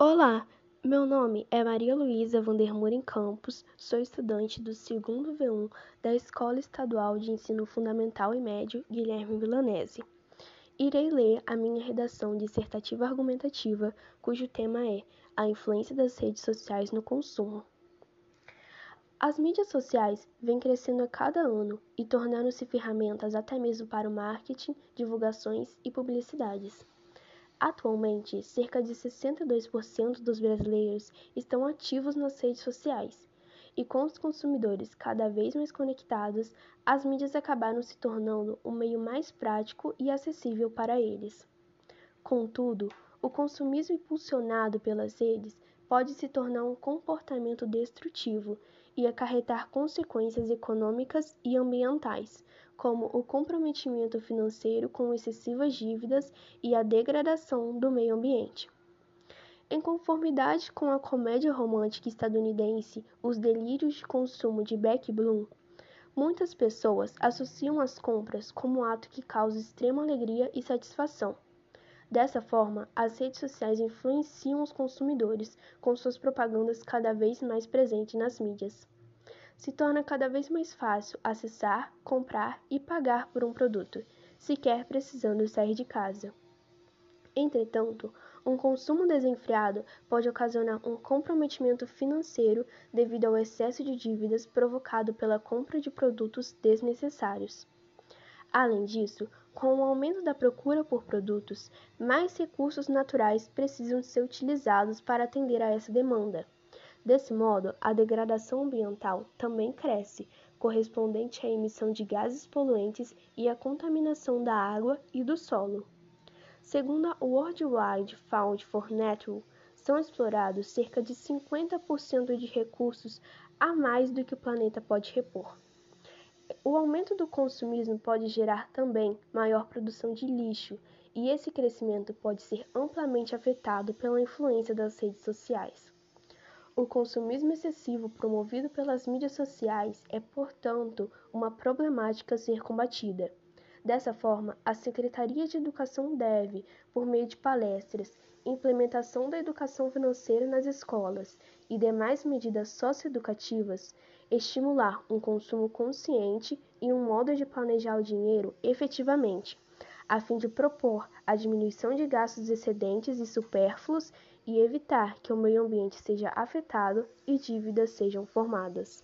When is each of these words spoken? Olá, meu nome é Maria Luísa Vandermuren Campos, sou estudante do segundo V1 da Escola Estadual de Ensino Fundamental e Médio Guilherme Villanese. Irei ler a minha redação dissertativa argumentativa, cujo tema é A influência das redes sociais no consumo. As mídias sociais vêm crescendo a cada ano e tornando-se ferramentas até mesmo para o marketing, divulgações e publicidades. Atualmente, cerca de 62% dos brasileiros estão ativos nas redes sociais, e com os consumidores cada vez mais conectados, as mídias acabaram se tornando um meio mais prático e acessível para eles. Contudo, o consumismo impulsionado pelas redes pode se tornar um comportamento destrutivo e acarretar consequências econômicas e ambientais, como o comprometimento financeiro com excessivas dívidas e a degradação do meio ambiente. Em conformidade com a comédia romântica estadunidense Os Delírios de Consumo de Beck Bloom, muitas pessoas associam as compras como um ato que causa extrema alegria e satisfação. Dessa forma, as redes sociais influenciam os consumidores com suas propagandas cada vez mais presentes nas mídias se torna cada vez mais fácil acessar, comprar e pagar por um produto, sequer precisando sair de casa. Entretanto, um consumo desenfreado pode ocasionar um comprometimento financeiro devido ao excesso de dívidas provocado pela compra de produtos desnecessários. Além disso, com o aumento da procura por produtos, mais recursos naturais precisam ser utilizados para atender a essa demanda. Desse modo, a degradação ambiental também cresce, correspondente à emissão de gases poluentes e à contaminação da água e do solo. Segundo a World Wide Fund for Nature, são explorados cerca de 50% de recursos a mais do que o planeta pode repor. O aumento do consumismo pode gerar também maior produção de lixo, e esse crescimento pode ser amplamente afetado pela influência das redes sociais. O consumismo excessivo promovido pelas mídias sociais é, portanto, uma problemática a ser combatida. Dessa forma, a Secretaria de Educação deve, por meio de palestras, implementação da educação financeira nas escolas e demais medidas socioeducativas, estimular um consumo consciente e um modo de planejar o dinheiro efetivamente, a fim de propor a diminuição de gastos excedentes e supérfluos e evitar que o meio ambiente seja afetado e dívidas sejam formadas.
Olá, 0.00 0.46
meu 0.84 1.04
nome 1.04 1.44
é 1.50 1.64
Maria 1.64 1.92
Luísa 1.96 2.40
Vandermuren 2.40 3.02
Campos, 3.02 3.64
sou 3.76 3.98
estudante 3.98 4.62
do 4.62 4.72
segundo 4.72 5.34
V1 5.34 5.68
da 6.00 6.14
Escola 6.14 6.60
Estadual 6.60 7.18
de 7.18 7.32
Ensino 7.32 7.66
Fundamental 7.66 8.32
e 8.32 8.38
Médio 8.38 8.84
Guilherme 8.88 9.36
Villanese. 9.38 10.04
Irei 10.78 11.10
ler 11.10 11.42
a 11.44 11.56
minha 11.56 11.84
redação 11.84 12.36
dissertativa 12.36 13.06
argumentativa, 13.06 13.92
cujo 14.22 14.46
tema 14.46 14.86
é 14.86 15.02
A 15.36 15.48
influência 15.48 15.96
das 15.96 16.16
redes 16.16 16.42
sociais 16.42 16.92
no 16.92 17.02
consumo. 17.02 17.64
As 19.18 19.36
mídias 19.36 19.66
sociais 19.66 20.28
vêm 20.40 20.60
crescendo 20.60 21.02
a 21.02 21.08
cada 21.08 21.40
ano 21.40 21.82
e 21.98 22.04
tornando-se 22.04 22.64
ferramentas 22.64 23.34
até 23.34 23.58
mesmo 23.58 23.88
para 23.88 24.08
o 24.08 24.12
marketing, 24.12 24.76
divulgações 24.94 25.76
e 25.84 25.90
publicidades. 25.90 26.86
Atualmente, 27.60 28.40
cerca 28.40 28.80
de 28.80 28.94
62% 28.94 30.20
dos 30.20 30.38
brasileiros 30.38 31.10
estão 31.34 31.66
ativos 31.66 32.14
nas 32.14 32.38
redes 32.40 32.60
sociais, 32.60 33.26
e 33.76 33.84
com 33.84 34.04
os 34.04 34.16
consumidores 34.16 34.94
cada 34.94 35.28
vez 35.28 35.56
mais 35.56 35.72
conectados, 35.72 36.54
as 36.86 37.04
mídias 37.04 37.34
acabaram 37.34 37.82
se 37.82 37.98
tornando 37.98 38.58
um 38.64 38.70
meio 38.70 39.00
mais 39.00 39.32
prático 39.32 39.92
e 39.98 40.08
acessível 40.08 40.70
para 40.70 41.00
eles. 41.00 41.48
Contudo, 42.22 42.88
o 43.20 43.28
consumismo 43.28 43.96
impulsionado 43.96 44.78
pelas 44.78 45.18
redes 45.18 45.58
pode 45.88 46.12
se 46.12 46.28
tornar 46.28 46.64
um 46.64 46.74
comportamento 46.74 47.66
destrutivo 47.66 48.58
e 48.96 49.06
acarretar 49.06 49.70
consequências 49.70 50.50
econômicas 50.50 51.34
e 51.44 51.56
ambientais, 51.56 52.44
como 52.76 53.06
o 53.06 53.22
comprometimento 53.22 54.20
financeiro 54.20 54.88
com 54.88 55.14
excessivas 55.14 55.74
dívidas 55.74 56.32
e 56.62 56.74
a 56.74 56.82
degradação 56.82 57.78
do 57.78 57.90
meio 57.90 58.14
ambiente. 58.14 58.70
Em 59.70 59.80
conformidade 59.80 60.72
com 60.72 60.90
a 60.90 60.98
comédia 60.98 61.52
romântica 61.52 62.08
estadunidense 62.08 63.04
Os 63.22 63.38
Delírios 63.38 63.94
de 63.94 64.06
Consumo 64.06 64.62
de 64.62 64.76
Beck 64.76 65.12
Bloom, 65.12 65.46
muitas 66.14 66.54
pessoas 66.54 67.14
associam 67.20 67.80
as 67.80 67.98
compras 67.98 68.50
como 68.50 68.80
um 68.80 68.84
ato 68.84 69.08
que 69.08 69.22
causa 69.22 69.58
extrema 69.58 70.02
alegria 70.02 70.50
e 70.54 70.62
satisfação. 70.62 71.36
Dessa 72.10 72.40
forma, 72.40 72.88
as 72.96 73.18
redes 73.18 73.40
sociais 73.40 73.80
influenciam 73.80 74.62
os 74.62 74.72
consumidores 74.72 75.56
com 75.80 75.94
suas 75.94 76.16
propagandas 76.16 76.82
cada 76.82 77.12
vez 77.12 77.42
mais 77.42 77.66
presentes 77.66 78.14
nas 78.14 78.40
mídias 78.40 78.86
se 79.58 79.72
torna 79.72 80.04
cada 80.04 80.28
vez 80.28 80.48
mais 80.48 80.72
fácil 80.72 81.18
acessar, 81.22 81.92
comprar 82.04 82.62
e 82.70 82.78
pagar 82.78 83.26
por 83.32 83.42
um 83.42 83.52
produto, 83.52 84.04
sequer 84.38 84.84
precisando 84.84 85.46
sair 85.48 85.74
de 85.74 85.84
casa. 85.84 86.32
Entretanto, 87.34 88.14
um 88.46 88.56
consumo 88.56 89.06
desenfreado 89.06 89.84
pode 90.08 90.28
ocasionar 90.28 90.80
um 90.88 90.96
comprometimento 90.96 91.86
financeiro 91.86 92.64
devido 92.92 93.26
ao 93.26 93.36
excesso 93.36 93.82
de 93.82 93.96
dívidas 93.96 94.46
provocado 94.46 95.12
pela 95.12 95.40
compra 95.40 95.80
de 95.80 95.90
produtos 95.90 96.52
desnecessários. 96.62 97.66
Além 98.52 98.84
disso, 98.84 99.28
com 99.58 99.74
o 99.74 99.82
aumento 99.82 100.22
da 100.22 100.32
procura 100.32 100.84
por 100.84 101.02
produtos, 101.02 101.68
mais 101.98 102.36
recursos 102.36 102.86
naturais 102.86 103.48
precisam 103.48 104.00
ser 104.00 104.22
utilizados 104.22 105.00
para 105.00 105.24
atender 105.24 105.60
a 105.60 105.72
essa 105.72 105.90
demanda. 105.90 106.46
Desse 107.04 107.34
modo, 107.34 107.74
a 107.80 107.92
degradação 107.92 108.62
ambiental 108.62 109.28
também 109.36 109.72
cresce, 109.72 110.28
correspondente 110.60 111.44
à 111.44 111.50
emissão 111.50 111.90
de 111.90 112.04
gases 112.04 112.46
poluentes 112.46 113.12
e 113.36 113.48
à 113.48 113.56
contaminação 113.56 114.44
da 114.44 114.54
água 114.54 114.96
e 115.12 115.24
do 115.24 115.36
solo. 115.36 115.84
Segundo 116.62 117.08
a 117.08 117.16
World 117.20 117.64
Wide 117.64 118.16
Fund 118.28 118.64
for 118.64 118.88
Nature, 118.92 119.42
são 119.74 119.98
explorados 119.98 120.68
cerca 120.68 121.02
de 121.02 121.16
50% 121.16 122.36
de 122.36 122.46
recursos 122.46 123.20
a 123.58 123.74
mais 123.74 124.12
do 124.12 124.24
que 124.24 124.34
o 124.34 124.36
planeta 124.36 124.80
pode 124.80 125.12
repor. 125.12 125.58
O 126.64 126.76
aumento 126.76 127.14
do 127.14 127.26
consumismo 127.26 127.98
pode 127.98 128.26
gerar 128.28 128.70
também 128.72 129.18
maior 129.32 129.66
produção 129.66 130.14
de 130.14 130.26
lixo, 130.26 130.78
e 131.14 131.30
esse 131.30 131.50
crescimento 131.50 132.14
pode 132.14 132.42
ser 132.42 132.68
amplamente 132.74 133.34
afetado 133.34 133.92
pela 133.92 134.20
influência 134.20 134.74
das 134.74 134.98
redes 134.98 135.22
sociais. 135.22 135.92
O 136.76 136.86
consumismo 136.86 137.52
excessivo 137.52 138.08
promovido 138.08 138.70
pelas 138.70 139.06
mídias 139.06 139.32
sociais 139.32 140.04
é, 140.08 140.20
portanto, 140.20 141.10
uma 141.32 141.50
problemática 141.50 142.36
a 142.36 142.38
ser 142.38 142.62
combatida. 142.62 143.32
Dessa 143.88 144.12
forma, 144.12 144.54
a 144.66 144.74
Secretaria 144.74 145.48
de 145.48 145.56
Educação 145.56 146.14
deve, 146.14 146.62
por 146.92 147.06
meio 147.06 147.26
de 147.26 147.38
palestras, 147.38 148.18
implementação 148.44 149.30
da 149.30 149.38
educação 149.38 149.90
financeira 149.90 150.46
nas 150.46 150.66
escolas 150.66 151.38
e 151.70 151.78
demais 151.78 152.22
medidas 152.22 152.68
socioeducativas, 152.68 153.94
estimular 154.30 155.02
um 155.08 155.18
consumo 155.18 155.70
consciente 155.70 156.60
e 156.82 156.92
um 156.92 157.02
modo 157.02 157.34
de 157.34 157.46
planejar 157.46 157.96
o 157.96 158.02
dinheiro 158.02 158.54
efetivamente, 158.62 159.58
a 160.06 160.20
fim 160.20 160.36
de 160.36 160.50
propor 160.50 161.08
a 161.26 161.34
diminuição 161.34 161.94
de 161.94 162.06
gastos 162.06 162.50
excedentes 162.50 163.18
e 163.18 163.24
supérfluos 163.24 164.12
e 164.46 164.60
evitar 164.60 165.18
que 165.20 165.32
o 165.32 165.36
meio 165.36 165.64
ambiente 165.64 165.96
seja 165.96 166.30
afetado 166.36 167.08
e 167.26 167.38
dívidas 167.38 167.88
sejam 167.88 168.26
formadas. 168.26 169.02